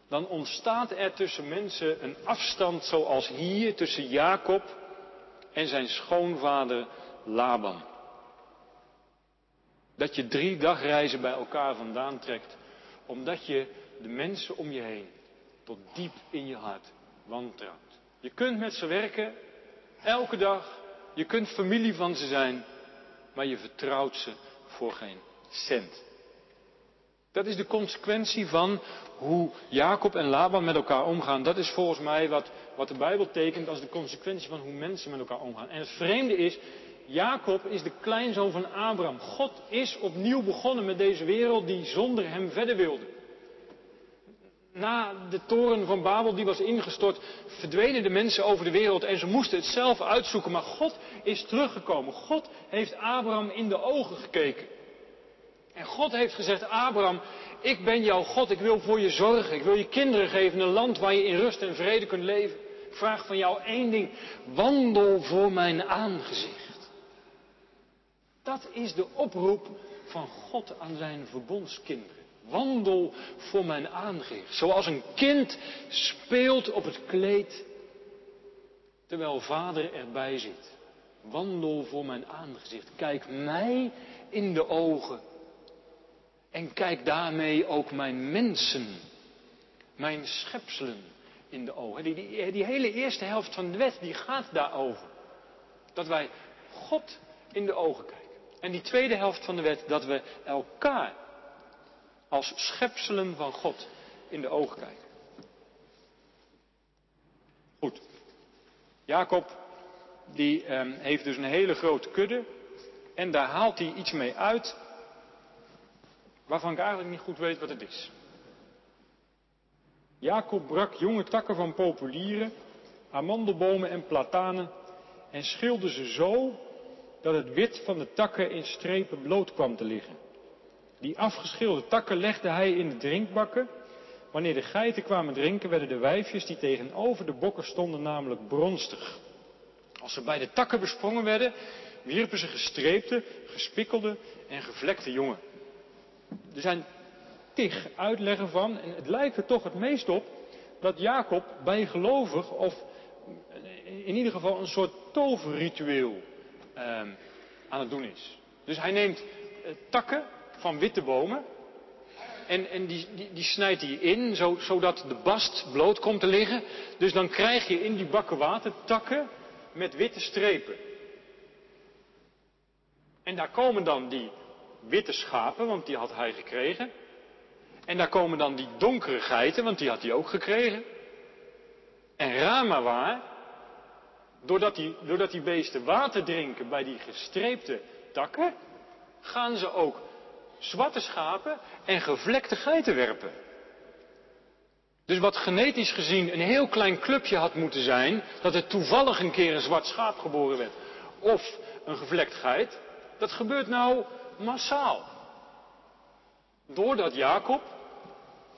[0.09, 4.63] Dan ontstaat er tussen mensen een afstand zoals hier tussen Jacob
[5.53, 6.87] en zijn schoonvader
[7.23, 7.83] Laban.
[9.95, 12.57] Dat je drie dagreizen bij elkaar vandaan trekt,
[13.05, 13.67] omdat je
[14.01, 15.09] de mensen om je heen
[15.63, 16.91] tot diep in je hart
[17.25, 17.99] wantrouwt.
[18.19, 19.33] Je kunt met ze werken
[20.03, 20.81] Elke dag.
[21.13, 22.65] Je kunt familie van ze zijn,
[23.33, 24.31] maar je vertrouwt ze
[24.65, 25.17] voor geen
[25.49, 26.03] cent.
[27.31, 28.81] Dat is de consequentie van
[29.17, 31.43] hoe Jacob en Laban met elkaar omgaan.
[31.43, 35.11] Dat is volgens mij wat, wat de Bijbel tekent als de consequentie van hoe mensen
[35.11, 35.69] met elkaar omgaan.
[35.69, 36.57] En het vreemde is,
[37.05, 39.19] Jacob is de kleinzoon van Abraham.
[39.19, 43.05] God is opnieuw begonnen met deze wereld die zonder hem verder wilde
[44.73, 49.17] na de toren van Babel die was ingestort, verdwenen de mensen over de wereld en
[49.17, 50.51] ze moesten het zelf uitzoeken.
[50.51, 52.13] Maar God is teruggekomen.
[52.13, 54.67] God heeft Abraham in de ogen gekeken.
[55.73, 57.21] En God heeft gezegd, Abraham,
[57.61, 59.55] ik ben jouw God, ik wil voor je zorgen.
[59.55, 62.57] Ik wil je kinderen geven, een land waar je in rust en vrede kunt leven.
[62.89, 64.09] Ik vraag van jou één ding,
[64.45, 66.91] wandel voor mijn aangezicht.
[68.43, 69.67] Dat is de oproep
[70.05, 72.22] van God aan zijn verbondskinderen.
[72.49, 74.53] Wandel voor mijn aangezicht.
[74.53, 77.65] Zoals een kind speelt op het kleed
[79.07, 80.71] terwijl vader erbij zit.
[81.21, 82.89] Wandel voor mijn aangezicht.
[82.95, 83.91] Kijk mij
[84.29, 85.19] in de ogen.
[86.51, 88.87] En kijk daarmee ook mijn mensen,
[89.95, 91.03] mijn schepselen
[91.49, 92.03] in de ogen.
[92.03, 95.07] Die, die, hele eerste helft van de wet die gaat daarover.
[95.93, 96.29] Dat wij
[96.71, 97.19] God
[97.51, 98.27] in de ogen kijken.
[98.59, 101.22] En die tweede helft van de wet dat we elkaar
[102.33, 103.87] als schepselen van God
[104.29, 105.03] in de ogen kijken.
[107.79, 108.01] Goed.
[109.05, 109.57] Jacob,
[110.31, 112.43] die eh, heeft dus een hele grote kudde.
[113.15, 114.75] En daar haalt hij iets mee uit.
[116.45, 118.11] Waarvan ik eigenlijk niet goed weet wat het is.
[120.19, 122.53] Jacob brak jonge takken van populieren,
[123.11, 124.71] amandelbomen en platanen.
[125.31, 126.59] En schilde ze zo
[127.21, 130.23] dat het wit van de takken in strepen bloot kwam te liggen.
[131.03, 133.69] Die afgeschilde takken legde hij in de drinkbakken.
[134.31, 139.17] Wanneer de geiten kwamen drinken, werden de wijfjes die tegenover de bokken stonden namelijk bronstig.
[140.01, 141.53] Als ze bij de takken besprongen werden,
[142.03, 144.17] wierpen ze gestreepte, gespikkelde
[144.49, 145.37] en gevlekte jongen.
[146.55, 146.85] Er zijn
[147.53, 150.25] tig uitleggen van, en het lijkt er toch het meest op,
[150.81, 152.83] dat Jacob bijgelovig of
[153.83, 156.21] in ieder geval een soort toverritueel
[156.73, 156.83] eh,
[157.69, 158.37] aan het doen is.
[158.65, 159.23] Dus hij neemt
[159.63, 160.23] eh, takken
[160.63, 161.45] van witte bomen.
[162.47, 166.27] En, en die, die, die, snijdt hij in, zo, zodat de bast bloot komt te
[166.27, 166.63] liggen.
[166.97, 169.29] Dus dan krijg je in die bakken water takken
[169.71, 170.75] met witte strepen.
[173.23, 174.31] En daar komen dan die
[174.79, 176.91] witte schapen, want die had hij gekregen.
[177.85, 180.83] En daar komen dan die donkere geiten, want die had hij ook gekregen.
[182.15, 183.21] En raar maar waar,
[184.45, 188.53] doordat die, doordat die beesten water drinken bij die gestreepte takken,
[189.21, 190.01] gaan ze ook
[190.63, 193.31] zwarte schapen en gevlekte geiten werpen.
[195.05, 199.31] Dus wat genetisch gezien een heel klein clubje had moeten zijn, dat er toevallig een
[199.31, 200.73] keer een zwart schaap geboren werd,
[201.19, 202.79] of een gevlekt geit,
[203.17, 204.03] dat gebeurt nou
[204.37, 205.03] massaal.
[206.67, 207.61] Doordat Jacob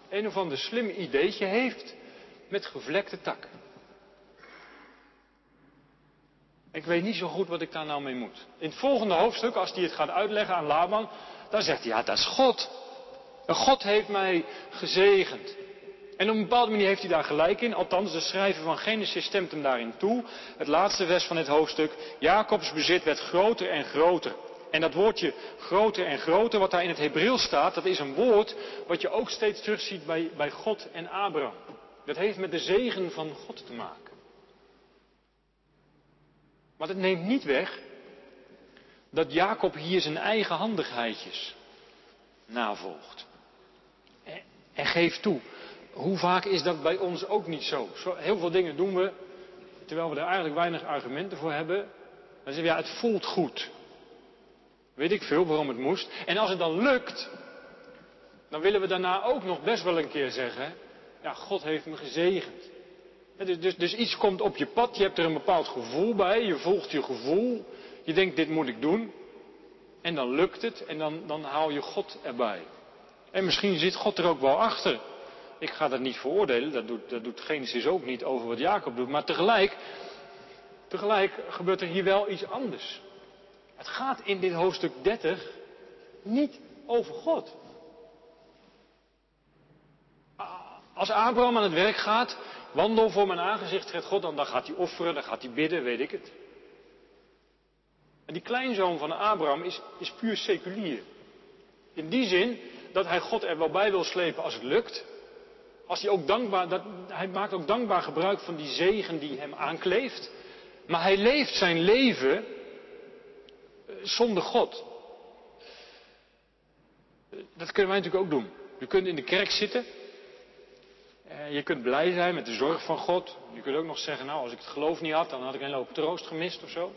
[0.10, 1.96] een of ander slim ideetje heeft
[2.50, 3.50] met gevlekte takken.
[6.72, 8.46] Ik weet niet zo goed wat ik daar nou mee moet.
[8.58, 11.10] In het volgende hoofdstuk, als hij het gaat uitleggen aan Laban,
[11.56, 12.70] dan zegt hij, ja, dat is God.
[13.46, 15.56] En God heeft mij gezegend.
[16.18, 17.74] En op een bepaalde manier heeft hij daar gelijk in.
[17.74, 20.24] Althans, de schrijver van Genesis stemt hem daarin toe.
[20.58, 21.92] Het laatste vers van dit hoofdstuk.
[22.20, 24.36] Jacobs bezit werd groter en groter.
[24.72, 28.14] En dat woordje groter en groter, wat daar in het Hebreeuws staat, dat is een
[28.14, 28.56] woord
[28.88, 31.54] wat je ook steeds terugziet bij, bij God en Abraham.
[32.06, 34.14] Dat heeft met de zegen van God te maken.
[36.78, 37.80] Maar het neemt niet weg
[39.16, 41.56] dat Jacob hier zijn eigen handigheidjes
[42.46, 43.26] navolgt.
[44.74, 45.40] En geeft toe,
[45.94, 47.90] hoe vaak is dat bij ons ook niet zo?
[48.16, 49.12] Heel veel dingen doen we,
[49.86, 51.78] terwijl we er eigenlijk weinig argumenten voor hebben.
[52.44, 53.70] Dan zeggen we, ja, het voelt goed.
[54.94, 56.10] Weet ik veel waarom het moest.
[56.26, 57.30] En als het dan lukt,
[58.50, 60.74] dan willen we daarna ook nog best wel een keer zeggen,
[61.22, 62.70] ja, God heeft me gezegend.
[63.38, 66.44] Dus, dus, dus iets komt op je pad, je hebt er een bepaald gevoel bij,
[66.44, 67.66] je volgt je gevoel,
[68.06, 69.12] je denkt dit moet ik doen.
[70.02, 72.62] En dan lukt het en dan, dan haal je God erbij.
[73.32, 75.00] En misschien zit God er ook wel achter.
[75.60, 78.96] Ik ga dat niet veroordelen, dat doet, dat doet Genesis ook niet over wat Jacob
[78.96, 79.10] doet.
[79.10, 79.78] Maar tegelijk,
[80.88, 83.02] tegelijk gebeurt er hier wel iets anders.
[83.76, 85.52] Het gaat in dit hoofdstuk 30
[86.22, 87.56] niet over God.
[90.94, 92.38] Als Abraham aan het werk gaat,
[92.72, 95.84] wandel voor mijn aangezicht, zegt God, dan, dan gaat hij offeren, dan gaat hij bidden,
[95.84, 96.32] weet ik het.
[98.26, 101.00] En die kleinzoon van Abraham is, is puur seculier.
[101.94, 102.60] In die zin
[102.92, 105.06] dat hij God er wel bij wil slepen als het lukt.
[105.88, 109.54] Als hij, ook dankbaar, dat, hij maakt ook dankbaar gebruik van die zegen die hem
[109.54, 110.32] aankleeft.
[110.88, 112.46] Maar hij leeft zijn leven
[113.88, 114.84] eh, zonder God.
[117.54, 118.50] Dat kunnen wij natuurlijk ook doen.
[118.80, 119.86] Je kunt in de kerk zitten.
[121.28, 123.38] Eh, je kunt blij zijn met de zorg van God.
[123.54, 125.62] Je kunt ook nog zeggen, nou als ik het geloof niet had, dan had ik
[125.62, 126.92] een hoop troost gemist of zo.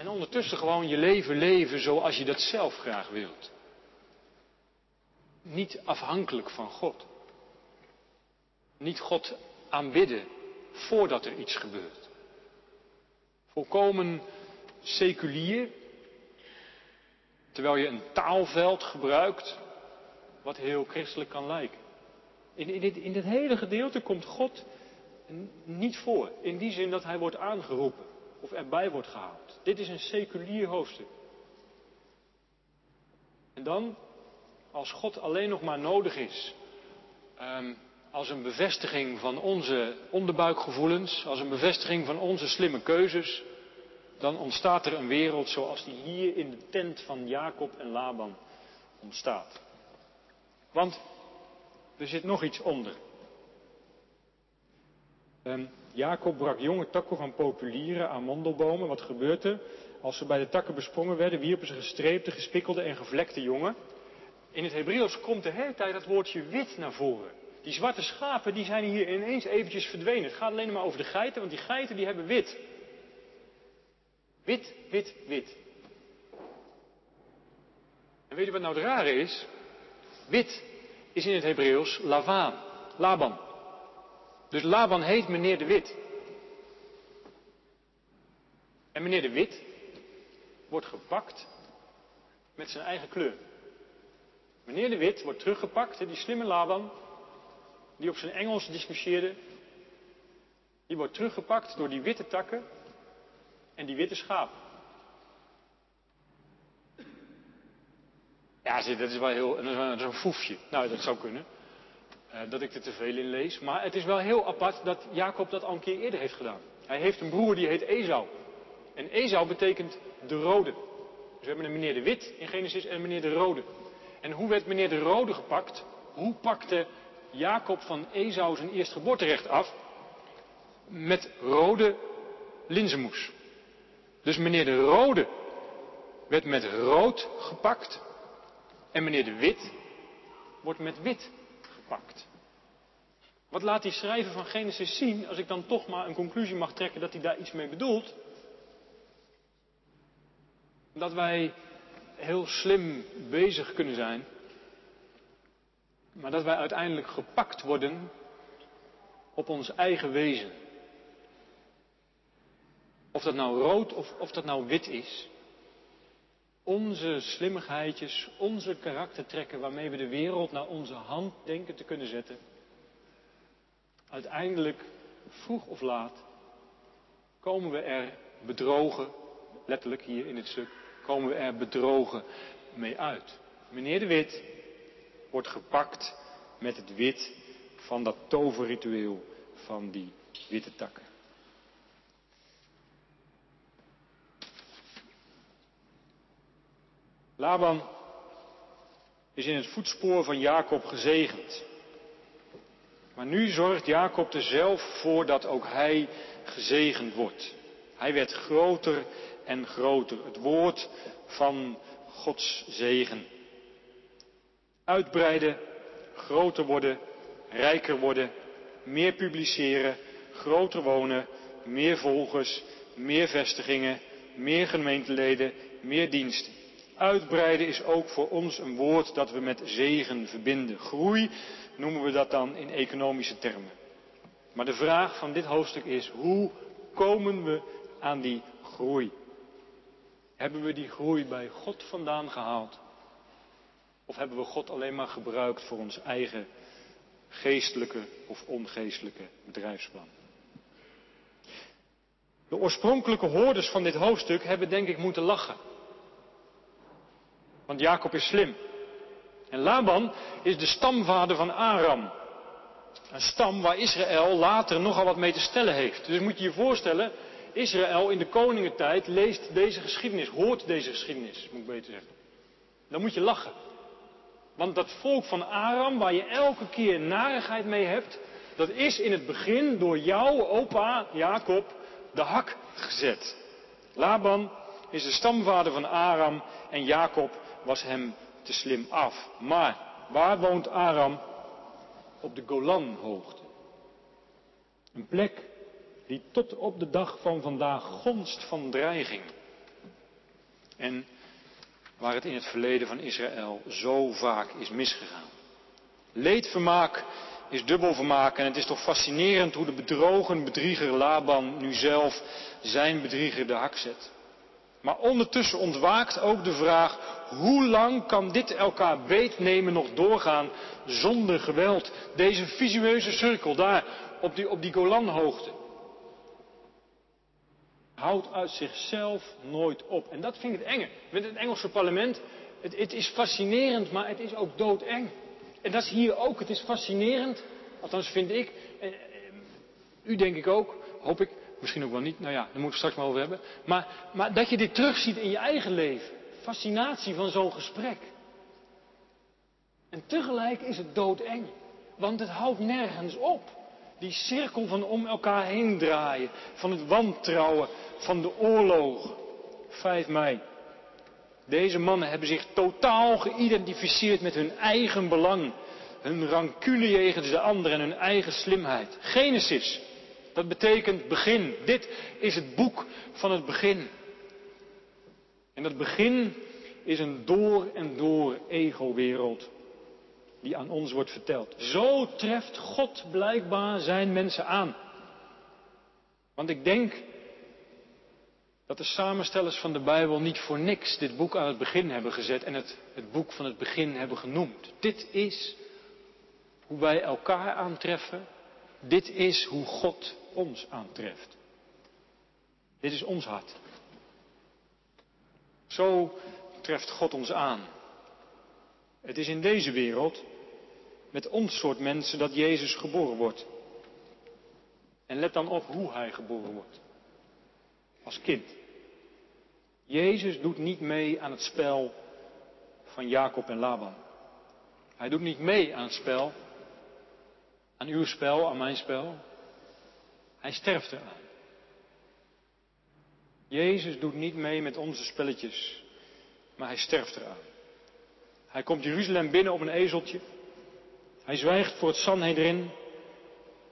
[0.00, 3.50] En ondertussen gewoon je leven leven zoals je dat zelf graag wilt.
[5.42, 7.06] Niet afhankelijk van God.
[8.76, 9.34] Niet God
[9.68, 10.24] aanbidden
[10.72, 12.08] voordat er iets gebeurt.
[13.46, 14.20] Volkomen
[14.82, 15.68] seculier,
[17.52, 19.58] terwijl je een taalveld gebruikt
[20.42, 21.78] wat heel christelijk kan lijken.
[22.54, 24.64] In, in, dit, in dit hele gedeelte komt God
[25.64, 28.09] niet voor, in die zin dat hij wordt aangeroepen
[28.40, 29.60] of erbij wordt gehaald.
[29.62, 31.06] Dit is een seculier hoofdstuk.
[33.54, 33.96] En dan,
[34.70, 36.54] als God alleen nog maar nodig is,
[37.40, 37.76] um,
[38.10, 43.42] als een bevestiging van onze onderbuikgevoelens, als een bevestiging van onze slimme keuzes,
[44.18, 48.36] dan ontstaat er een wereld zoals die hier in de tent van Jacob en Laban
[49.00, 49.60] ontstaat.
[50.72, 51.00] Want
[51.96, 52.94] er zit nog iets onder.
[55.44, 58.88] Um, Jacob brak jonge takken van populieren aan mondelbomen.
[58.88, 59.60] Wat gebeurt er?
[60.00, 63.74] Als ze bij de takken besprongen werden, wierpen ze gestreepte, gespikkelde en gevlekte jongen.
[64.50, 67.30] In het Hebreeuws komt de hele tijd dat woordje wit naar voren.
[67.62, 70.24] Die zwarte schapen die zijn hier ineens eventjes verdwenen.
[70.24, 72.58] Het gaat alleen maar over de geiten, want die geiten die hebben wit.
[74.44, 75.56] Wit, wit, wit.
[78.28, 79.46] En weet je wat nou het rare is?
[80.28, 80.62] Wit
[81.12, 82.54] is in het Hebreeuws Lavaan,
[82.96, 83.49] Laban.
[84.50, 85.96] Dus Laban heet meneer de Wit.
[88.92, 89.62] En meneer de Wit
[90.68, 91.46] wordt gepakt
[92.54, 93.34] met zijn eigen kleur.
[94.64, 96.92] Meneer de Wit wordt teruggepakt, die slimme Laban,
[97.96, 99.34] die op zijn Engels discussieerde,
[100.86, 102.64] die wordt teruggepakt door die witte takken
[103.74, 104.58] en die witte schapen.
[108.62, 110.56] Ja, dat is wel heel, dat is een foefje.
[110.70, 111.44] Nou, dat zou kunnen.
[112.34, 113.58] Uh, dat ik er te veel in lees.
[113.58, 116.60] Maar het is wel heel apart dat Jacob dat al een keer eerder heeft gedaan.
[116.86, 118.26] Hij heeft een broer die heet Esau.
[118.94, 120.72] En Esau betekent de rode.
[120.72, 123.62] Dus we hebben een meneer de Wit in Genesis en een meneer de Rode.
[124.20, 125.84] En hoe werd meneer de Rode gepakt?
[126.12, 126.86] Hoe pakte
[127.30, 129.74] Jacob van Esau zijn eerstgeboorterecht af?
[130.88, 131.96] Met rode
[132.66, 133.30] linzenmoes.
[134.22, 135.26] Dus meneer de Rode
[136.28, 138.00] werd met rood gepakt.
[138.92, 139.72] En meneer de Wit
[140.62, 141.30] wordt met wit
[141.90, 142.28] gepakt.
[143.48, 146.72] Wat laat die schrijver van Genesis zien, als ik dan toch maar een conclusie mag
[146.72, 148.14] trekken dat hij daar iets mee bedoelt?
[150.92, 151.54] Dat wij
[152.16, 154.24] heel slim bezig kunnen zijn,
[156.12, 158.10] maar dat wij uiteindelijk gepakt worden
[159.34, 160.50] op ons eigen wezen.
[163.12, 165.28] Of dat nou rood of of dat nou wit is.
[166.70, 172.38] Onze slimmigheidjes, onze karaktertrekken waarmee we de wereld naar onze hand denken te kunnen zetten.
[174.08, 174.84] Uiteindelijk,
[175.28, 176.12] vroeg of laat,
[177.40, 179.08] komen we er bedrogen,
[179.66, 180.68] letterlijk hier in het stuk,
[181.06, 182.22] komen we er bedrogen
[182.74, 183.38] mee uit.
[183.68, 184.42] Meneer de Wit
[185.30, 186.14] wordt gepakt
[186.58, 187.36] met het wit
[187.76, 190.12] van dat toverritueel van die
[190.48, 191.09] witte takken.
[197.40, 197.82] Laban
[199.34, 201.64] is in het voetspoor van Jacob gezegend.
[203.14, 206.08] Maar nu zorgt Jacob er zelf voor dat ook hij
[206.44, 207.54] gezegend wordt.
[207.96, 209.04] Hij werd groter
[209.44, 210.24] en groter.
[210.24, 210.88] Het woord
[211.26, 213.26] van Gods zegen.
[214.84, 215.58] Uitbreiden,
[216.14, 216.98] groter worden,
[217.50, 218.30] rijker worden,
[218.82, 219.96] meer publiceren,
[220.32, 221.26] groter wonen,
[221.64, 222.62] meer volgers,
[222.94, 224.00] meer vestigingen,
[224.34, 226.59] meer gemeenteleden, meer diensten.
[227.00, 230.78] Uitbreiden is ook voor ons een woord dat we met zegen verbinden.
[230.78, 231.30] Groei
[231.76, 233.70] noemen we dat dan in economische termen.
[234.52, 236.50] Maar de vraag van dit hoofdstuk is, hoe
[236.94, 237.60] komen we
[238.00, 239.10] aan die groei?
[240.36, 242.78] Hebben we die groei bij God vandaan gehaald?
[244.04, 246.46] Of hebben we God alleen maar gebruikt voor ons eigen
[247.28, 250.08] geestelijke of ongeestelijke bedrijfsplan?
[252.48, 255.56] De oorspronkelijke hoorders van dit hoofdstuk hebben denk ik moeten lachen.
[257.70, 258.56] Want Jacob is slim.
[259.50, 262.10] En Laban is de stamvader van Aram.
[263.12, 266.06] Een stam waar Israël later nogal wat mee te stellen heeft.
[266.06, 267.12] Dus moet je je voorstellen,
[267.52, 272.10] Israël in de koningentijd leest deze geschiedenis, hoort deze geschiedenis, moet ik beter zeggen.
[272.88, 273.52] Dan moet je lachen.
[274.56, 278.18] Want dat volk van Aram, waar je elke keer narigheid mee hebt,
[278.56, 281.64] dat is in het begin door jouw opa Jacob
[282.14, 283.36] de hak gezet.
[283.94, 284.50] Laban
[284.90, 289.28] is de stamvader van Aram en Jacob was hem te slim af.
[289.38, 289.76] Maar
[290.08, 291.20] waar woont Aram?
[292.20, 293.42] Op de Golanhoogte.
[294.94, 295.42] Een plek
[296.06, 299.22] die tot op de dag van vandaag gonst van dreiging.
[300.76, 301.06] En
[301.98, 305.28] waar het in het verleden van Israël zo vaak is misgegaan.
[306.12, 307.04] Leedvermaak
[307.48, 312.22] is dubbel vermaak en het is toch fascinerend hoe de bedrogen bedrieger Laban nu zelf
[312.62, 314.10] zijn bedrieger de hak zet.
[314.80, 320.50] Maar ondertussen ontwaakt ook de vraag, hoe lang kan dit elkaar beetnemen nog doorgaan
[320.86, 321.92] zonder geweld?
[322.16, 323.84] Deze visueuze cirkel daar
[324.20, 325.50] op die, op die Golanhoogte.
[327.94, 330.08] Houdt uit zichzelf nooit op.
[330.12, 330.88] En dat vind ik het enge.
[331.10, 332.20] Met het Engelse parlement,
[332.60, 335.10] het, het is fascinerend, maar het is ook doodeng.
[335.62, 336.38] En dat is hier ook.
[336.38, 337.42] Het is fascinerend,
[337.80, 338.94] althans vind ik, en,
[340.02, 342.20] u denk ik ook, hoop ik, Misschien ook wel niet.
[342.20, 343.40] Nou ja, daar moet ik straks maar over hebben.
[343.64, 346.08] Maar, maar dat je dit terugziet in je eigen leven.
[346.40, 347.98] Fascinatie van zo'n gesprek.
[349.90, 351.46] En tegelijk is het doodeng.
[351.96, 353.42] Want het houdt nergens op.
[353.98, 356.30] Die cirkel van om elkaar heen draaien.
[356.54, 357.68] Van het wantrouwen.
[357.98, 359.14] Van de oorlog.
[359.68, 360.40] 5 mei.
[361.44, 365.52] Deze mannen hebben zich totaal geïdentificeerd met hun eigen belang.
[366.00, 368.98] Hun rancune jegens de ander en hun eigen slimheid.
[369.00, 369.80] Genesis
[370.32, 371.54] dat betekent begin.
[371.64, 371.88] Dit
[372.18, 373.88] is het boek van het begin.
[375.54, 376.34] En dat begin
[376.84, 379.48] is een door en door ego-wereld
[380.40, 381.54] die aan ons wordt verteld.
[381.56, 384.76] Zo treft God blijkbaar zijn mensen aan.
[386.34, 386.94] Want ik denk
[388.66, 392.12] dat de samenstellers van de Bijbel niet voor niks dit boek aan het begin hebben
[392.12, 394.72] gezet en het, het boek van het begin hebben genoemd.
[394.80, 395.56] Dit is
[396.66, 398.26] hoe wij elkaar aantreffen.
[398.80, 401.36] Dit is hoe God ons aantreft.
[402.80, 403.54] Dit is ons hart.
[405.66, 406.18] Zo
[406.60, 407.60] treft God ons aan.
[409.00, 410.24] Het is in deze wereld,
[411.10, 413.46] met ons soort mensen, dat Jezus geboren wordt.
[415.06, 416.80] En let dan op hoe hij geboren wordt.
[418.02, 418.44] Als kind.
[419.84, 421.94] Jezus doet niet mee aan het spel
[422.84, 423.94] van Jacob en Laban.
[424.96, 426.32] Hij doet niet mee aan het spel,
[427.80, 429.14] aan uw spel, aan mijn spel.
[430.38, 431.20] Hij sterft eraan.
[433.48, 435.84] Jezus doet niet mee met onze spelletjes,
[436.56, 437.38] maar hij sterft eraan.
[438.46, 440.20] Hij komt Jeruzalem binnen op een ezeltje.
[441.24, 442.70] Hij zwijgt voor het Sanhedrin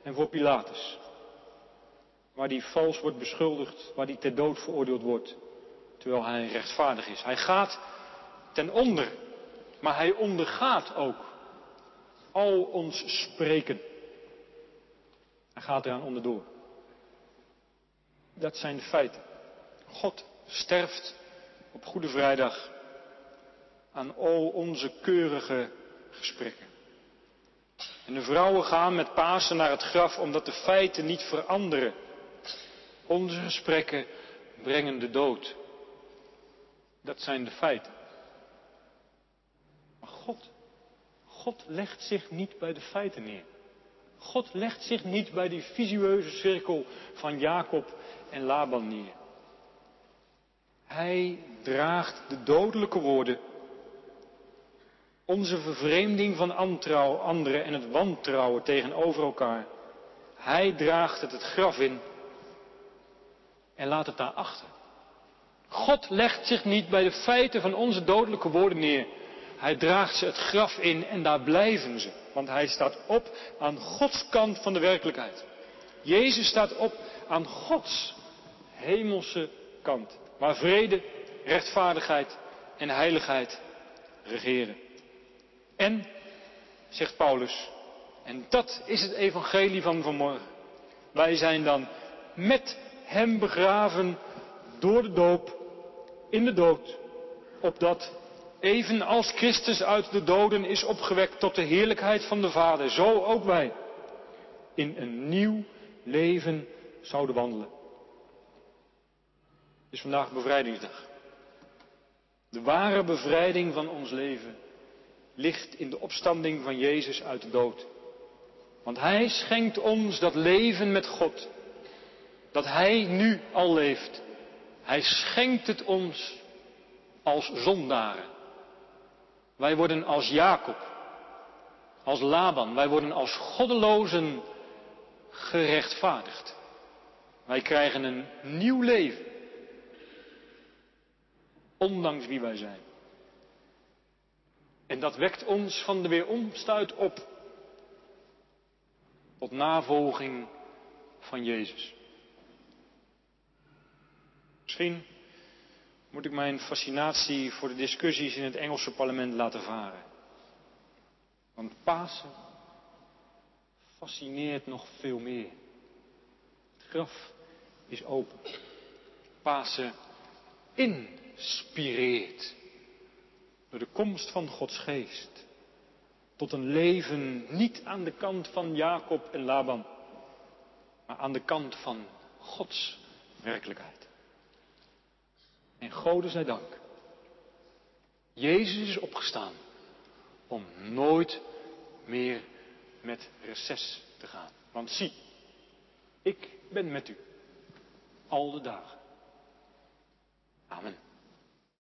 [0.02, 0.98] en voor Pilatus.
[2.34, 5.36] Waar hij vals wordt beschuldigd, waar hij ter dood veroordeeld wordt,
[5.98, 7.22] terwijl hij rechtvaardig is.
[7.22, 7.80] Hij gaat
[8.52, 9.12] ten onder.
[9.80, 11.26] Maar hij ondergaat ook
[12.32, 13.80] al ons spreken.
[15.59, 16.42] Hij gaat eraan onderdoor.
[18.34, 19.22] Dat zijn de feiten.
[19.86, 21.14] God sterft
[21.72, 22.70] op Goede Vrijdag
[23.92, 25.70] aan al onze keurige
[26.11, 26.66] gesprekken.
[28.06, 31.94] En de vrouwen gaan met Pasen naar het graf omdat de feiten niet veranderen.
[33.06, 34.06] Onze gesprekken
[34.62, 35.56] brengen de dood.
[37.00, 37.92] Dat zijn de feiten.
[40.00, 40.50] Maar God,
[41.24, 43.44] God legt zich niet bij de feiten neer.
[44.19, 47.95] God legt zich niet bij die visueuze cirkel van Jacob
[48.31, 49.12] en Laban neer.
[50.87, 53.39] Hij draagt de dodelijke woorden,
[55.25, 56.57] onze vervreemding van
[57.21, 59.66] anderen en het wantrouwen tegenover elkaar.
[60.35, 62.01] Hij draagt het het graf in
[63.75, 64.66] en laat het daar achter.
[65.69, 69.07] God legt zich niet bij de feiten van onze dodelijke woorden neer.
[69.57, 72.11] Hij draagt ze het graf in en daar blijven ze.
[72.39, 75.45] Want hij staat op aan Gods kant van de werkelijkheid.
[76.03, 76.95] Jezus staat op
[77.28, 78.14] aan Gods
[78.70, 79.49] hemelse
[79.82, 80.18] kant.
[80.39, 81.03] Waar vrede,
[81.45, 82.39] rechtvaardigheid
[82.76, 83.61] en heiligheid
[84.22, 84.76] regeren.
[85.76, 86.07] En,
[86.89, 87.68] zegt Paulus,
[88.24, 90.49] en dat is het evangelie van vanmorgen.
[91.12, 91.89] Wij zijn dan
[92.34, 94.18] met hem begraven
[94.78, 95.57] door de doop
[96.30, 96.97] in de dood,
[97.61, 98.12] opdat
[98.61, 103.44] evenals Christus uit de doden is opgewekt tot de heerlijkheid van de Vader, zo ook
[103.44, 103.72] wij
[104.74, 105.64] in een nieuw
[106.02, 106.68] leven
[107.00, 107.68] zouden wandelen.
[109.84, 111.06] Het is vandaag bevrijdingsdag.
[112.50, 114.56] De ware bevrijding van ons leven
[115.34, 117.86] ligt in de opstanding van Jezus uit de dood.
[118.82, 121.48] Want Hij schenkt ons dat leven met God,
[122.52, 124.22] dat Hij nu al leeft.
[124.82, 126.36] Hij schenkt het ons
[127.22, 128.24] als zondaren.
[129.59, 130.86] Wij worden als Jacob,
[132.02, 134.42] als Laban, wij worden als goddelozen
[135.30, 136.56] gerechtvaardigd.
[137.44, 139.24] Wij krijgen een nieuw leven,
[141.76, 142.80] ondanks wie wij zijn.
[144.86, 147.26] En dat wekt ons van de weeromstuit op
[149.38, 150.48] tot navolging
[151.18, 151.94] van Jezus.
[154.62, 155.04] Misschien
[156.11, 160.02] moet ik mijn fascinatie voor de discussies in het Engelse parlement laten varen.
[161.54, 162.30] Want Pasen
[163.98, 165.50] fascineert nog veel meer.
[166.78, 167.32] Het graf
[167.88, 168.38] is open.
[169.42, 169.92] Pasen
[170.74, 172.54] inspireert
[173.70, 175.46] door de komst van Gods geest
[176.36, 179.86] tot een leven niet aan de kant van Jacob en Laban,
[181.06, 182.06] maar aan de kant van
[182.38, 182.98] Gods
[183.42, 183.97] werkelijkheid.
[185.79, 186.79] En Gode zij dank.
[188.33, 189.53] Jezus is opgestaan
[190.47, 191.41] om nooit
[192.05, 192.41] meer
[193.01, 194.51] met reces te gaan.
[194.72, 195.12] Want zie,
[196.22, 197.16] ik ben met u
[198.29, 198.99] al de dagen.
[200.68, 201.07] Amen.